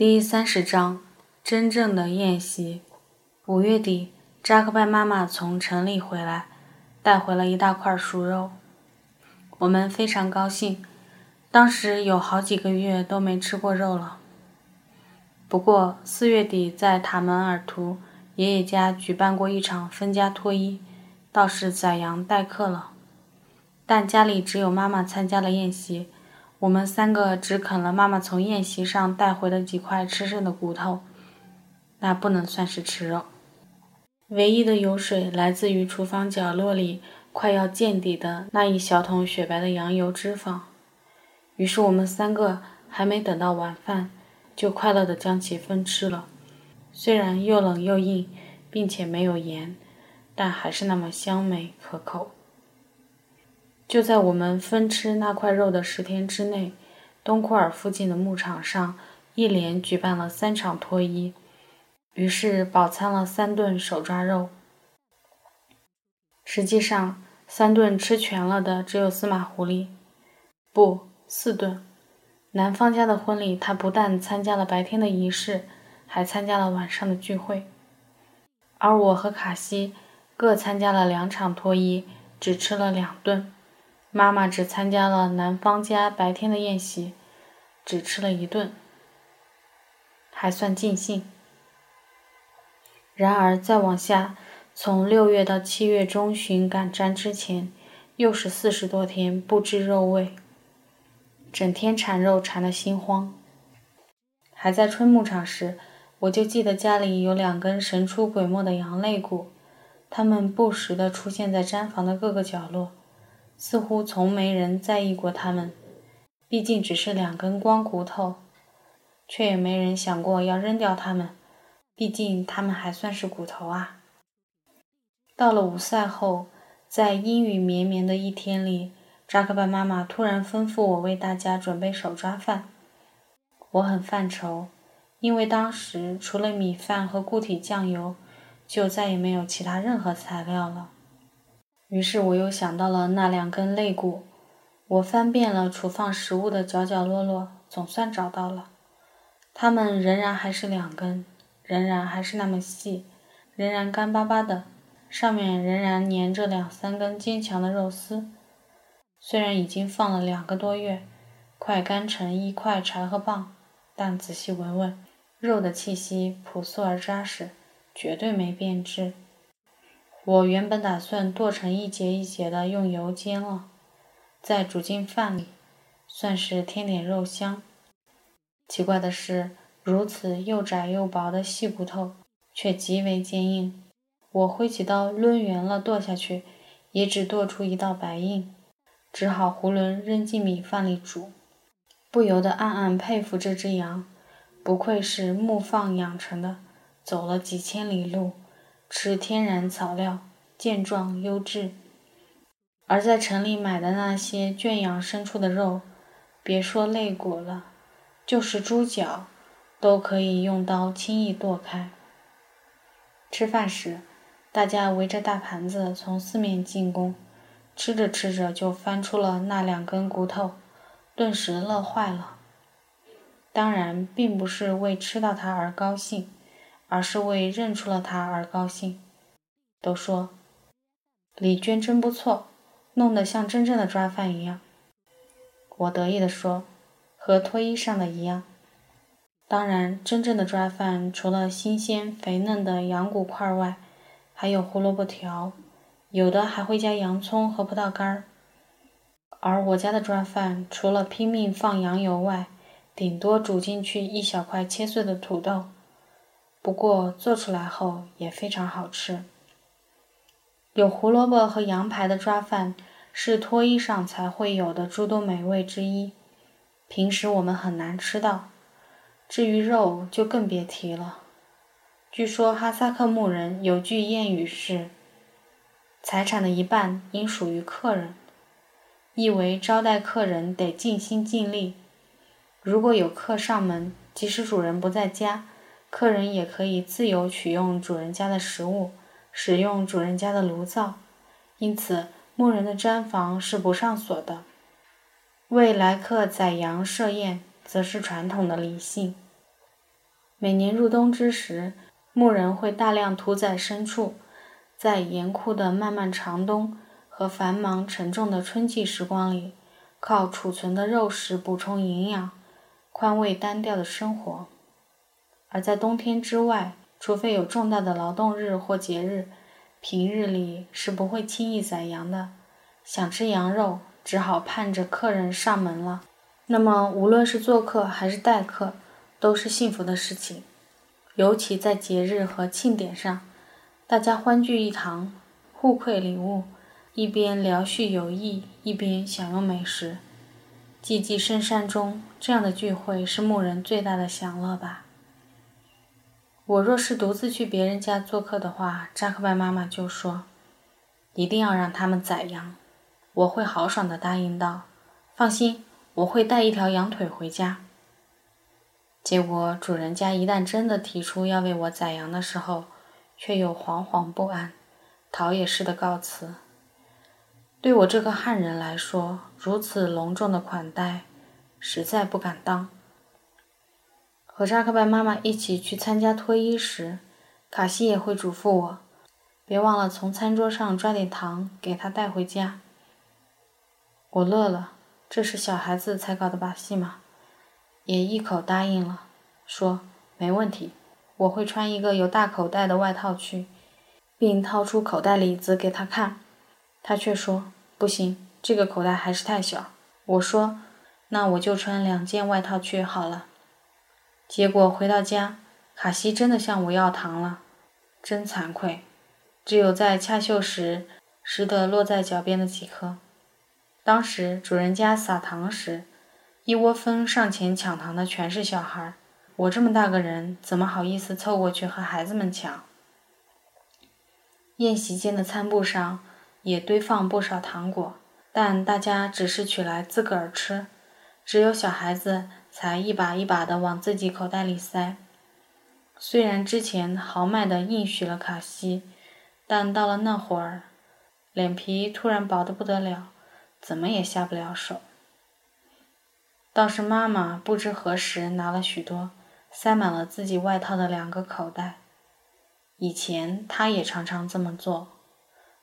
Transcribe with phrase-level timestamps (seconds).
[0.00, 0.98] 第三十章，
[1.44, 2.80] 真正的宴席。
[3.44, 6.46] 五月底，扎克拜妈妈从城里回来，
[7.02, 8.50] 带回了一大块熟肉。
[9.58, 10.82] 我们非常高兴，
[11.50, 14.16] 当时有好几个月都没吃过肉了。
[15.50, 17.98] 不过四月底在塔门尔图
[18.36, 20.80] 爷爷家举办过一场分家脱衣，
[21.30, 22.92] 倒是宰羊待客了。
[23.84, 26.08] 但家里只有妈妈参加了宴席。
[26.60, 31.00] 我们三个只啃了妈妈从宴席上带回的几块吃剩的骨头，
[32.00, 33.22] 那不能算是吃肉。
[34.28, 37.00] 唯一的油水来自于厨房角落里
[37.32, 40.60] 快要见底的那一小桶雪白的羊油脂肪。
[41.56, 44.10] 于是我们三个还没等到晚饭，
[44.54, 46.26] 就快乐地将其分吃了。
[46.92, 48.28] 虽然又冷又硬，
[48.70, 49.74] 并且没有盐，
[50.34, 52.32] 但还是那么香美可口。
[53.90, 56.70] 就在我们分吃那块肉的十天之内，
[57.24, 58.96] 东库尔附近的牧场上
[59.34, 61.34] 一连举办了三场脱衣，
[62.14, 64.48] 于是饱餐了三顿手抓肉。
[66.44, 69.88] 实际上，三顿吃全了的只有司马狐狸，
[70.72, 71.84] 不，四顿。
[72.52, 75.64] 男方家的婚礼，他不但参加了白天的仪式，
[76.06, 77.66] 还参加了晚上的聚会，
[78.78, 79.94] 而我和卡西
[80.36, 82.04] 各参加了两场脱衣，
[82.38, 83.52] 只吃了两顿。
[84.12, 87.12] 妈妈只参加了男方家白天的宴席，
[87.84, 88.72] 只吃了一顿，
[90.32, 91.24] 还算尽兴。
[93.14, 94.36] 然而再往下，
[94.74, 97.70] 从六月到七月中旬赶毡之前，
[98.16, 100.34] 又是四十多天不知肉味，
[101.52, 103.32] 整天馋肉馋得心慌。
[104.52, 105.78] 还在春牧场时，
[106.18, 109.52] 我就记得家里有两根神出鬼没的羊肋骨，
[110.10, 112.90] 它们不时地出现在毡房的各个角落。
[113.62, 115.70] 似乎从没人在意过它们，
[116.48, 118.36] 毕竟只是两根光骨头，
[119.28, 121.28] 却也没人想过要扔掉它们，
[121.94, 123.98] 毕竟它们还算是骨头啊。
[125.36, 126.46] 到了午赛后，
[126.88, 128.92] 在阴雨绵绵的一天里，
[129.28, 132.64] 扎克巴妈妈突然吩咐我为大家准备手抓饭。
[133.72, 134.68] 我很犯愁，
[135.18, 138.14] 因为当时除了米饭和固体酱油，
[138.66, 140.88] 就再也没有其他任何材料了。
[141.90, 144.22] 于是我又想到了那两根肋骨，
[144.86, 148.70] 我翻遍了储放食物的角角落落，总算找到了。
[149.52, 151.24] 它们仍然还是两根，
[151.64, 153.06] 仍然还是那么细，
[153.56, 154.62] 仍然干巴巴的，
[155.08, 158.30] 上面仍然粘着两三根坚强的肉丝。
[159.18, 161.02] 虽然已经放了两个多月，
[161.58, 163.52] 快干成一块柴禾棒，
[163.96, 165.04] 但仔细闻闻，
[165.40, 167.50] 肉的气息朴素而扎实，
[167.92, 169.12] 绝对没变质。
[170.26, 173.70] 我原本打算剁成一节一节的，用油煎了，
[174.42, 175.46] 再煮进饭里，
[176.06, 177.62] 算是添点肉香。
[178.68, 182.12] 奇怪的是，如此又窄又薄的细骨头，
[182.54, 183.82] 却极为坚硬。
[184.30, 186.42] 我挥起刀抡圆了剁下去，
[186.92, 188.54] 也只剁出一道白印，
[189.10, 191.32] 只好囫囵扔进米饭里煮。
[192.10, 194.04] 不由得暗暗佩服这只羊，
[194.62, 196.58] 不愧是牧放养成的，
[197.02, 198.32] 走了几千里路。
[198.92, 200.18] 吃天然草料，
[200.58, 201.70] 健壮优质。
[202.88, 205.80] 而在城里买的那些圈养牲畜的肉，
[206.42, 207.66] 别说肋骨了，
[208.26, 209.26] 就是猪脚，
[209.78, 211.90] 都可以用刀轻易剁开。
[213.30, 214.00] 吃饭时，
[214.50, 217.14] 大家围着大盘子从四面进攻，
[217.76, 220.56] 吃着吃着就翻出了那两根骨头，
[221.14, 222.38] 顿时乐坏了。
[223.52, 226.28] 当然，并不是为吃到它而高兴。
[226.90, 229.00] 而是为认出了他而高兴。
[229.80, 230.28] 都说
[231.36, 232.48] 李娟真不错，
[232.92, 234.60] 弄得像真正的抓饭一样。
[235.78, 236.64] 我得意地说
[237.16, 238.42] ：“和脱衣上的一样。”
[239.48, 243.76] 当然，真正的抓饭除了新鲜肥嫩的羊骨块外，
[244.34, 245.52] 还有胡萝卜条，
[246.10, 248.24] 有的还会加洋葱和葡萄干儿。
[249.40, 252.46] 而我家的抓饭除了拼命放羊油外，
[252.94, 255.64] 顶多煮进去一小块切碎的土豆。
[256.62, 259.24] 不过做出来后也非常好吃。
[260.74, 262.74] 有胡萝卜和羊排的抓饭
[263.12, 266.12] 是脱衣上才会有的诸多美味之一，
[266.88, 268.50] 平时我们很难吃到。
[269.28, 271.18] 至于肉就更别提了。
[272.12, 274.90] 据说哈萨克牧人有句谚语是
[276.02, 278.14] ：“财产的一半应属于客人”，
[279.14, 281.74] 意为招待客人得尽心尽力。
[282.62, 285.46] 如果有客上门，即使主人不在家。
[285.90, 288.92] 客人也可以自由取用主人家的食物，
[289.32, 290.94] 使用主人家的炉灶，
[291.58, 292.06] 因此
[292.36, 294.44] 牧人的毡房是不上锁的。
[295.48, 299.16] 为来客宰羊设宴，则是传统的礼性。
[300.38, 301.72] 每年入冬之时，
[302.12, 304.14] 牧人会大量屠宰牲畜，
[304.76, 306.78] 在严酷的漫漫长冬
[307.08, 309.52] 和繁忙沉重的春季时光里，
[309.98, 312.30] 靠储存的肉食补充营养，
[312.92, 314.46] 宽慰单调的生活。
[315.50, 319.28] 而在冬天之外，除非有重大的劳动日或节日，
[319.80, 322.30] 平日里是不会轻易宰羊的。
[322.84, 326.00] 想吃羊肉，只好盼着客人上门了。
[326.46, 328.74] 那么，无论是做客还是待客，
[329.18, 330.42] 都是幸福的事情。
[331.16, 333.20] 尤其在节日和庆典上，
[333.86, 335.12] 大家欢聚一堂，
[335.52, 336.44] 互馈礼物，
[336.94, 339.98] 一边聊叙友谊，一边享用美食。
[340.82, 344.84] 寂寂深山中，这样的聚会是牧人最大的享乐吧。
[346.50, 350.24] 我若是独自去别人家做客的话，扎克拜妈妈就说
[351.14, 352.56] ：“一定要让他们宰羊。”
[353.14, 354.62] 我会豪爽地答应道
[355.14, 355.64] ：“放心，
[355.94, 357.58] 我会带一条羊腿回家。”
[359.04, 362.64] 结果主人家一旦真的提出要为我宰羊的时候，
[363.16, 364.52] 却又惶惶不安，
[365.12, 366.34] 逃也似的告辞。
[367.60, 371.02] 对我这个汉人来说，如此隆重的款待，
[371.60, 372.68] 实在不敢当。
[374.40, 376.98] 和扎克拜妈妈一起去参加脱衣时，
[377.50, 378.78] 卡西也会嘱咐我，
[379.44, 382.58] 别忘了从餐桌上抓点糖给他带回家。
[384.08, 384.70] 我乐了，
[385.10, 387.00] 这是小孩子才搞的把戏嘛？
[387.84, 389.02] 也一口答应了，
[389.44, 389.80] 说
[390.16, 390.72] 没问题，
[391.18, 393.44] 我会穿一个有大口袋的外套去，
[394.16, 396.16] 并掏出口袋里子给他看。
[396.82, 399.66] 他却说不行，这个口袋还是太小。
[400.06, 400.58] 我说
[401.10, 403.26] 那我就穿两件外套去好了。
[404.30, 405.38] 结果回到家，
[405.74, 407.40] 卡西真的向我要糖了，
[408.00, 408.84] 真惭愧，
[409.44, 410.86] 只有在恰秀时
[411.24, 412.98] 拾得落在脚边的几颗。
[413.82, 415.82] 当时主人家撒糖时，
[416.44, 418.94] 一窝蜂上前抢糖的全是小孩。
[419.34, 422.62] 我这么大个人，怎么好意思凑过去和孩子们抢？
[424.58, 425.98] 宴席间的餐布上
[426.42, 427.96] 也堆放不少糖果，
[428.30, 430.68] 但大家只是取来自个儿吃，
[431.24, 432.28] 只有小孩子
[432.60, 434.96] 才一把一把的往自己口袋里塞。
[435.98, 438.82] 虽然之前豪迈的应许了卡西，
[439.46, 440.64] 但到了那会儿，
[441.32, 443.12] 脸皮突然薄得不得了。
[443.62, 444.82] 怎么也下不了手。
[446.52, 449.10] 倒是妈妈不知何时拿了许多，
[449.50, 451.76] 塞满了自己外套的两个口袋。
[452.76, 454.88] 以前她也常常这么做，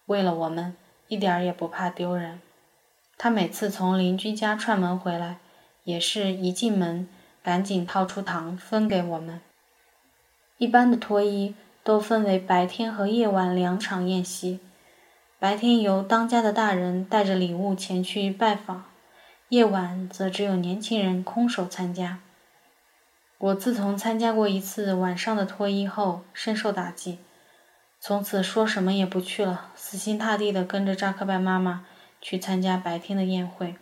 [0.07, 0.75] 为了我们，
[1.07, 2.41] 一点儿也不怕丢人。
[3.19, 5.37] 她每次从邻居家串门回来，
[5.87, 7.07] 也是一进门
[7.41, 9.39] 赶紧掏出糖分给我们。
[10.57, 14.59] 一般的脱衣都分为白天和夜晚两场宴席。
[15.39, 18.83] 白天由当家的大人带着礼物前去拜访，
[19.47, 22.19] 夜晚则只有年轻人空手参加。
[23.37, 27.19] 我自从参加过一次晚上的脱衣后，深受打击，
[28.01, 31.85] 从此说什么也不去了，死心塌地地跟着扎克拜妈妈
[32.19, 33.75] 去参加白天的宴会。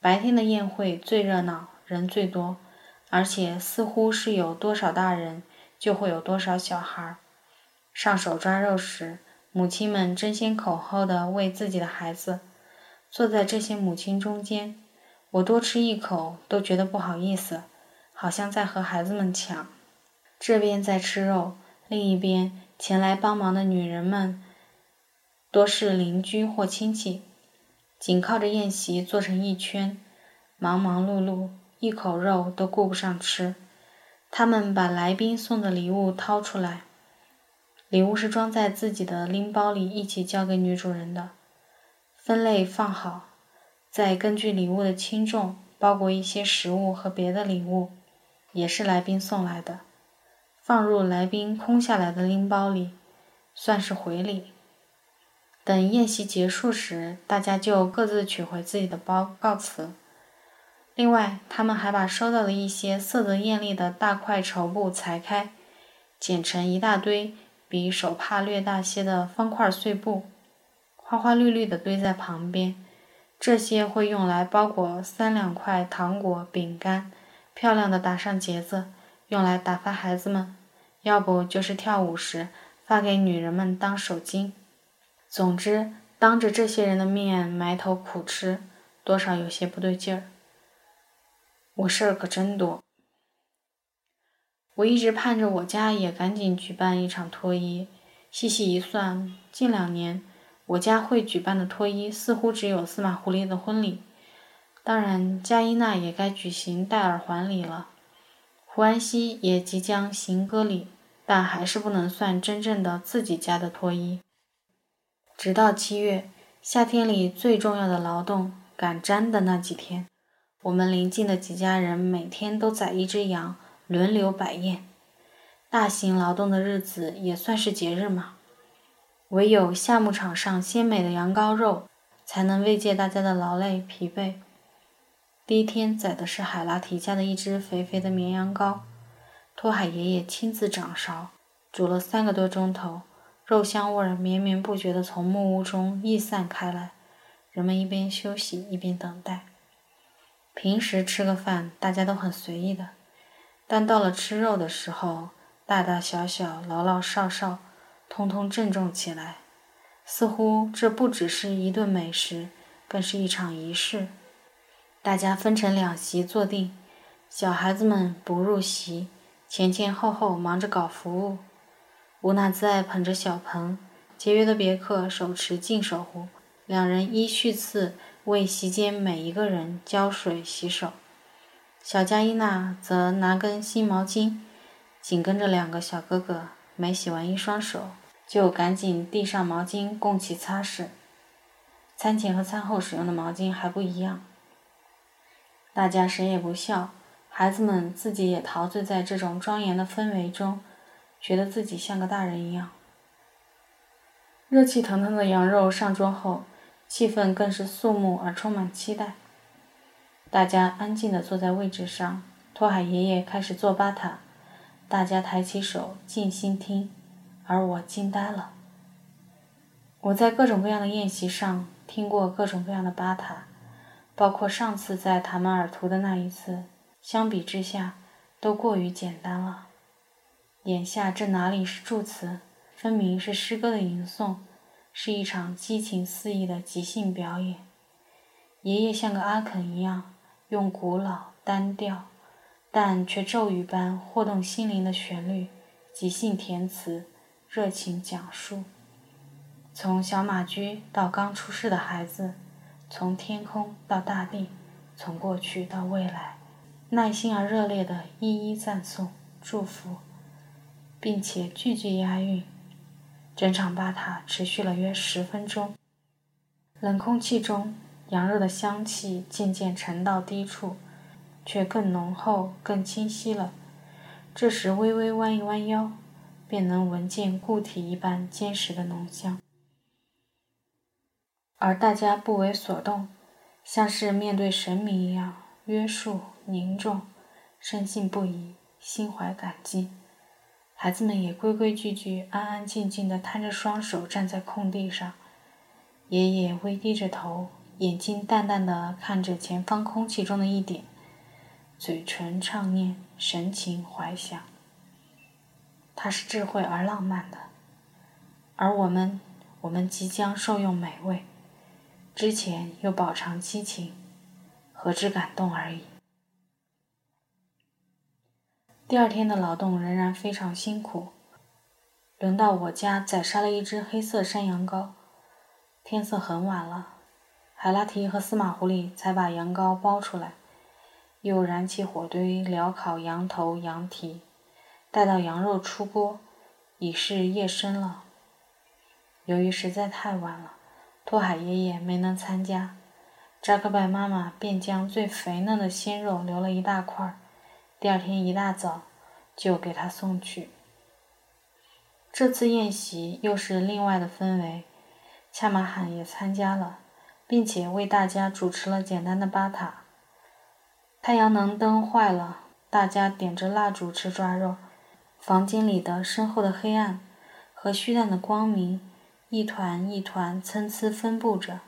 [0.00, 2.56] 白天的宴会最热闹，人最多，
[3.10, 5.42] 而且似乎是有多少大人，
[5.78, 7.16] 就会有多少小孩。
[7.92, 9.18] 上手抓肉时。
[9.52, 12.38] 母亲们争先恐后的喂自己的孩子，
[13.10, 14.76] 坐在这些母亲中间，
[15.32, 17.64] 我多吃一口都觉得不好意思，
[18.14, 19.66] 好像在和孩子们抢。
[20.38, 21.56] 这边在吃肉，
[21.88, 24.40] 另一边前来帮忙的女人们
[25.50, 27.24] 多是邻居或亲戚，
[28.00, 29.98] 紧靠着宴席坐成一圈，
[30.56, 33.54] 忙忙碌碌，一口肉都顾不上吃。
[34.30, 36.84] 他们把来宾送的礼物掏出来。
[37.90, 41.32] 礼物是装在自己的拎包里，一起交给女主人的，
[42.16, 43.28] 分类放好，
[43.90, 47.90] 再根据礼物的轻重包裹一些食物和别的礼物，
[48.52, 49.80] 也是来宾送来的，
[50.62, 52.92] 放入来宾空下来的拎包里，
[53.54, 54.52] 算是回礼。
[55.70, 59.92] 等宴席结束时，大家就各自取回自己的包告辞。
[60.96, 65.50] 另外，他们还把收到的一些色泽艳丽的大块绸布裁开，
[66.18, 67.34] 剪成一大堆。
[67.68, 70.24] 比手帕略大些的方块碎布，
[70.96, 72.74] 花花绿绿的堆在旁边。
[73.38, 77.12] 这些会用来包裹三两块糖果、饼干，
[77.54, 78.86] 漂亮的打上结子，
[79.28, 80.52] 用来打发孩子们；
[81.02, 82.48] 要不就是跳舞时
[82.84, 84.50] 发给女人们当手巾。
[85.30, 88.58] 总之，当着这些人的面埋头苦吃，
[89.04, 90.24] 多少有些不对劲儿。
[91.76, 92.82] 我事儿可真多。
[94.74, 97.86] 我一直盼着我家也赶紧举办一场脱衣。
[98.32, 100.20] 细细一算，近两年
[100.66, 104.02] 我家会举办的脱衣似乎只有司马狐狸的婚礼。
[104.82, 107.90] 当然，加伊娜也该举行戴耳环礼了。
[108.66, 110.88] 胡安西也即将行歌礼，
[111.24, 114.18] 但还是不能算真正的自己家的脱衣。
[115.40, 116.28] 直到七月，
[116.60, 120.06] 夏天里最重要的劳动赶毡的那几天，
[120.60, 123.56] 我们邻近的几家人每天都宰一只羊，
[123.86, 124.84] 轮流摆宴。
[125.70, 128.34] 大型劳动的日子也算是节日嘛。
[129.30, 131.88] 唯有夏牧场上鲜美的羊羔肉，
[132.26, 134.34] 才能慰藉大家的劳累疲惫。
[135.46, 138.80] 第一天宰的是海拉提家的一只肥肥的绵羊羔，
[139.56, 141.28] 托海爷爷亲自掌勺，
[141.72, 143.00] 煮了三个多钟头，
[143.50, 146.92] 肉香味儿绵绵不绝地从木屋中溢散开来。
[147.50, 149.40] 人们一边休息一边等待。
[150.54, 152.90] 平时吃个饭，大家都很随意的，
[153.66, 155.30] 但到了吃肉的时候，
[155.66, 157.58] 大大小小、老老少少。
[158.08, 159.38] 通通郑重起来，
[160.04, 162.50] 似乎这不只是一顿美食，
[162.86, 164.06] 更是一场仪式。
[165.02, 166.72] 大家分成两席坐定，
[167.28, 169.08] 小孩子们不入席，
[169.48, 171.38] 前前后后忙着搞服务。
[172.22, 173.78] 乌娜自爱捧着小盆，
[174.18, 176.28] 节约的别克手持净手壶，
[176.66, 180.92] 两人依序次为席间每一个人浇水洗手。
[181.82, 184.38] 小加依娜则拿根新毛巾，
[185.00, 187.90] 紧跟着两个小哥哥，每洗完一双手。
[188.26, 190.84] 就赶紧递上毛巾供其擦拭。
[191.96, 194.24] 餐前和餐后使用的毛巾还不一样。
[195.74, 196.90] 大家谁也不笑，
[197.28, 200.60] 孩子们自己也陶醉在这种庄严的氛围中，
[201.20, 202.70] 觉得自己像个大人一样。
[204.48, 206.44] 热气腾腾的羊肉上桌后，
[206.88, 209.12] 气氛更是肃穆而充满期待。
[210.30, 212.22] 大家安静地坐在位置上，
[212.54, 214.18] 托海爷爷开始做巴塔，
[214.88, 216.90] 大家抬起手静心听。
[217.46, 218.52] 而我惊呆了。
[220.00, 223.44] 我在各种各样的宴席上听过各种各样的巴塔，
[224.14, 226.62] 包括上次在塔门尔图的那一次，
[227.02, 227.94] 相比之下
[228.40, 229.66] 都过于简单了。
[230.64, 232.40] 眼下这哪里是祝词，
[232.76, 234.36] 分明是诗歌的吟诵，
[234.92, 237.56] 是一场激情四溢的即兴表演。
[238.60, 240.14] 爷爷像个阿肯一样，
[240.50, 242.08] 用古老单调，
[242.70, 245.46] 但却咒语般惑动心灵的旋律，
[245.94, 247.06] 即兴填词。
[247.48, 248.62] 热情讲述，
[249.72, 252.34] 从小马驹到刚出世的孩子，
[252.88, 254.50] 从天空到大地，
[254.94, 256.36] 从过去到未来，
[256.90, 259.96] 耐心而热烈地一一赞颂、祝福，
[261.00, 262.44] 并且句句押韵。
[263.34, 265.74] 整场巴塔持续了约十分钟。
[266.78, 267.74] 冷空气中，
[268.10, 270.76] 羊肉的香气渐渐沉到低处，
[271.44, 273.52] 却更浓厚、更清晰了。
[274.34, 275.92] 这时，微微弯一弯腰。
[276.48, 279.40] 便能闻见固体一般坚实的浓香，
[281.58, 283.06] 而大家不为所动，
[283.62, 287.02] 像是面对神明一样约束凝重，
[287.60, 289.92] 深信不疑，心怀感激。
[290.82, 295.12] 孩子们也规规矩矩、安安静静地摊着双手站在空地上，
[296.08, 300.82] 爷爷微低着头，眼睛淡淡地看着前方空气中的一点，
[301.78, 304.40] 嘴唇唱念，神情怀想。
[305.94, 307.36] 他是智慧而浪漫的，
[308.56, 309.20] 而我们，
[309.60, 311.24] 我们即将受用美味，
[312.14, 313.92] 之前又饱尝激情，
[314.72, 315.82] 何止感动而已。
[318.90, 321.10] 第二天的劳动仍然非常辛苦，
[322.18, 324.88] 轮到我家宰杀了一只黑色山羊羔。
[325.84, 326.88] 天色很晚了，
[327.54, 330.32] 海拉提和司马狐狸才把羊羔包出来，
[331.20, 334.22] 又燃起火堆燎烤羊头羊蹄。
[334.90, 336.18] 待到羊肉出锅，
[336.78, 338.02] 已是夜深了。
[339.24, 340.54] 由于实在太晚了，
[341.04, 342.74] 托海爷爷没能参加，
[343.40, 347.19] 扎克拜妈妈便将最肥嫩的鲜肉留了一大块，
[347.80, 348.82] 第二天一大早
[349.34, 350.50] 就给他送去。
[352.12, 354.64] 这次宴席又是另外的氛围，
[355.32, 356.80] 恰马罕也参加了，
[357.26, 359.84] 并且为大家主持了简单的巴塔。
[361.00, 364.56] 太阳能灯坏了，大家点着蜡烛吃抓肉。
[365.18, 367.00] 房间里的深厚的黑暗
[367.54, 368.80] 和虚淡的光明，
[369.30, 371.60] 一团一团参差分布着。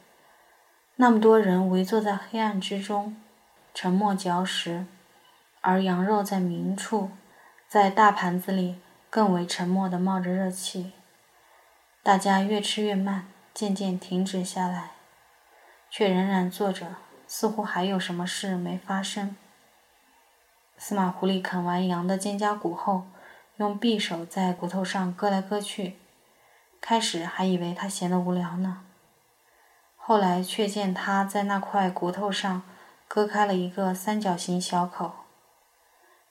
[0.97, 3.16] 那么多人围坐在黑暗之中，
[3.73, 4.85] 沉默嚼食，
[5.62, 7.11] 而羊肉在明处，
[7.66, 8.78] 在大盘子里
[9.09, 10.92] 更为沉默地冒着热气。
[12.02, 14.90] 大家越吃越慢，渐渐停止下来，
[15.88, 19.35] 却仍然坐着，似乎还有什么事没发生。
[20.76, 23.07] 司马狐狸啃完羊的肩胛骨后。
[23.57, 25.99] 用匕首在骨头上割来割去，
[26.81, 28.83] 开始还以为他闲得无聊呢，
[29.95, 32.62] 后来却见他在那块骨头上
[33.07, 35.22] 割开了一个三角形小口。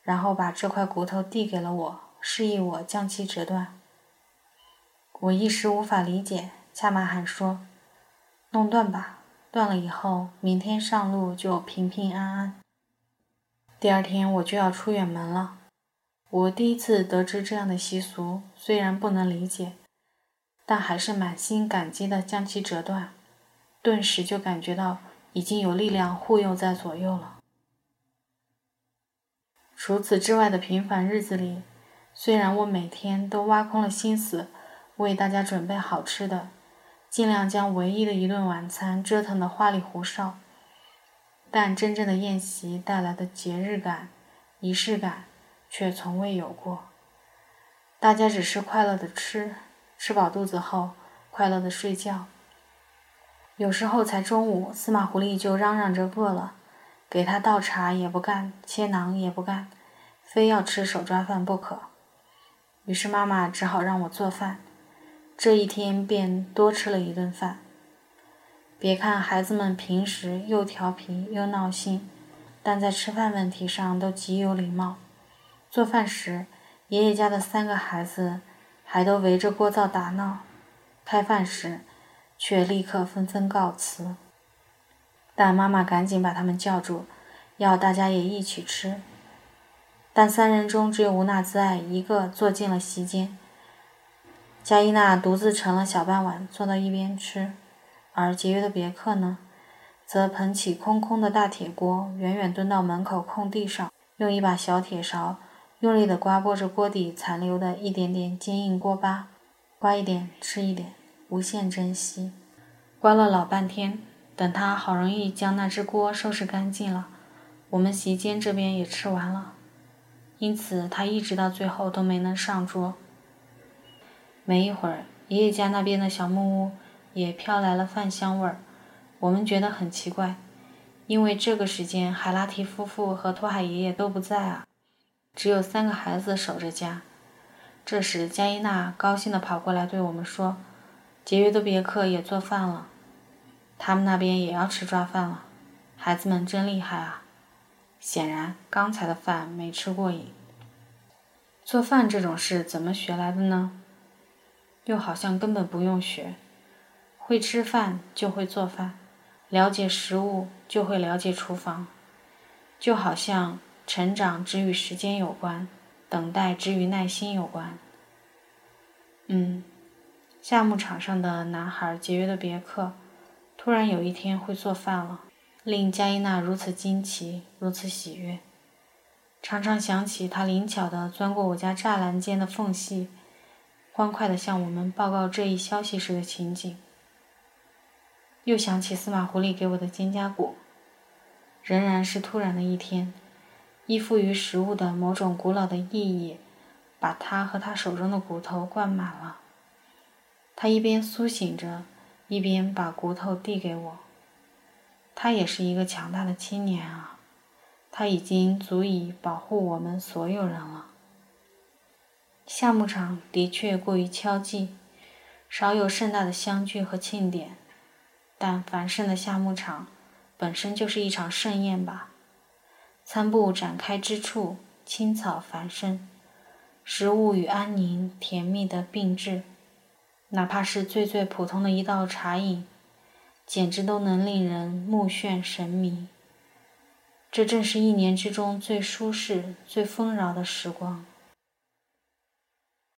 [0.01, 3.79] 然后把这块骨头递给了我，示意我将其折断。
[5.19, 7.59] 我一时无法理解，恰马罕说
[8.51, 9.19] ：“弄断吧，
[9.51, 12.61] 断了以后，明天上路就平平安安。”
[13.79, 15.57] 第二天我就要出远门了。
[16.29, 19.73] 我第一次得知这样的习俗，虽然不能理解，
[20.65, 23.09] 但还是满心感激地将其折断。
[23.81, 24.99] 顿时就感觉到
[25.33, 27.40] 已经有力量护佑在左右了。
[29.83, 31.63] 除此之外的平凡日子里，
[32.13, 34.47] 虽然我每天都挖空了心思。
[34.97, 36.49] 为大家准备好吃的，
[37.09, 40.37] 尽量将唯一的一顿晚餐折腾得花里胡哨，
[41.49, 44.09] 但真正的宴席带来的节日感、
[44.59, 45.23] 仪式感
[45.67, 46.83] 却从未有过。
[47.99, 49.55] 大家只是快乐的吃，
[49.97, 50.91] 吃饱肚子后
[51.31, 52.27] 快乐的睡觉。
[53.57, 56.53] 有时候才中午，司马狐狸就嚷嚷着饿了，
[57.11, 59.67] 给他倒茶也不干，切馕也不干，
[60.23, 61.81] 非要吃手抓饭不可。
[62.85, 64.61] 于是妈妈只好让我做饭。
[65.37, 67.59] 这一天便多吃了一顿饭。
[68.79, 72.09] 别看孩子们平时又调皮又闹心，
[72.63, 74.95] 但在吃饭问题上都极有礼貌。
[75.69, 76.45] 做饭时，
[76.87, 78.39] 爷爷家的三个孩子
[78.85, 80.43] 还都围着锅灶打闹；
[81.03, 81.81] 开饭时，
[82.37, 84.15] 却立刻纷纷告辞。
[85.43, 87.05] 但妈妈赶紧把他们叫住，
[87.57, 89.01] 要大家也一起吃。
[90.13, 93.35] 但三人中只有吴娜兹爱一个坐进了席间。
[94.61, 97.53] 加伊娜独自盛了小半碗，坐到一边吃，
[98.13, 99.39] 而节约的别克呢，
[100.05, 105.37] 则捧起空空的大铁锅，远远蹲到门口空地上，用一把小铁勺
[105.79, 109.29] 用力地刮拨着锅底残留的一点点坚硬锅巴，
[109.79, 110.93] 刮一点吃一点，
[111.29, 112.31] 无限珍惜。
[112.99, 113.97] 刮了老半天，
[114.35, 117.07] 等他好容易将那只锅收拾干净了，
[117.69, 119.53] 我们席间这边也吃完了，
[120.39, 122.95] 因此他一直到最后都没能上桌。
[124.45, 126.71] 没一会儿，爷爷家那边的小木屋
[127.13, 128.59] 也飘来了饭香味儿。
[129.19, 130.35] 我们觉得很奇怪，
[131.05, 134.65] 因为这个时间海拉提夫妇和托海爷爷都不在啊，
[135.35, 137.03] 只有三个孩子守着家。
[137.85, 140.57] 这时，加伊娜高兴地跑过来对我们说
[141.23, 142.87] ：“杰约的别克也做饭了，
[143.83, 145.43] 他们那边也要吃抓饭了。
[145.97, 147.23] 孩子们真厉害啊！
[147.99, 150.31] 显然刚才的饭没吃过瘾。
[151.65, 153.71] 做饭这种事怎么学来的呢？”
[154.85, 156.35] 又好像根本不用学，
[157.17, 158.99] 会吃饭就会做饭，
[159.49, 161.87] 了解食物就会了解厨房，
[162.79, 165.67] 就好像成长只与时间有关，
[166.07, 167.79] 等待只与耐心有关。
[169.25, 169.63] 嗯，
[170.39, 172.93] 夏牧场上的男孩节约的别克，
[173.63, 175.19] 突然有一天会做饭了，
[175.61, 178.39] 令加伊娜如此惊奇，如此喜悦，
[179.43, 183.07] 常常想起他灵巧地钻过我家栅栏间的缝隙。
[183.91, 186.75] 欢快地向我们报告这一消息时的情景，
[188.45, 190.55] 又想起司马狐狸给我的肩胛骨，
[191.63, 193.13] 仍然是突然的一天，
[193.85, 196.37] 依附于食物的某种古老的意义，
[196.99, 199.37] 把他和他手中的骨头灌满了。
[200.55, 201.83] 他一边苏醒着，
[202.31, 203.99] 一边把骨头递给我。
[205.13, 207.19] 他也是一个强大的青年啊，
[207.91, 210.85] 他已经足以保护我们所有人了。
[212.47, 214.69] 夏牧场的确过于敲寂，
[215.49, 217.57] 少有盛大的相聚和庆典，
[218.37, 219.87] 但繁盛的夏牧场
[220.37, 222.11] 本身就是一场盛宴吧。
[223.03, 226.07] 餐布展开之处，青草繁生，
[226.85, 229.43] 食物与安宁甜蜜的并置，
[230.31, 232.65] 哪怕是最最普通的一道茶饮，
[233.45, 236.07] 简直都能令人目眩神迷。
[237.29, 241.05] 这正是一年之中最舒适、最丰饶的时光。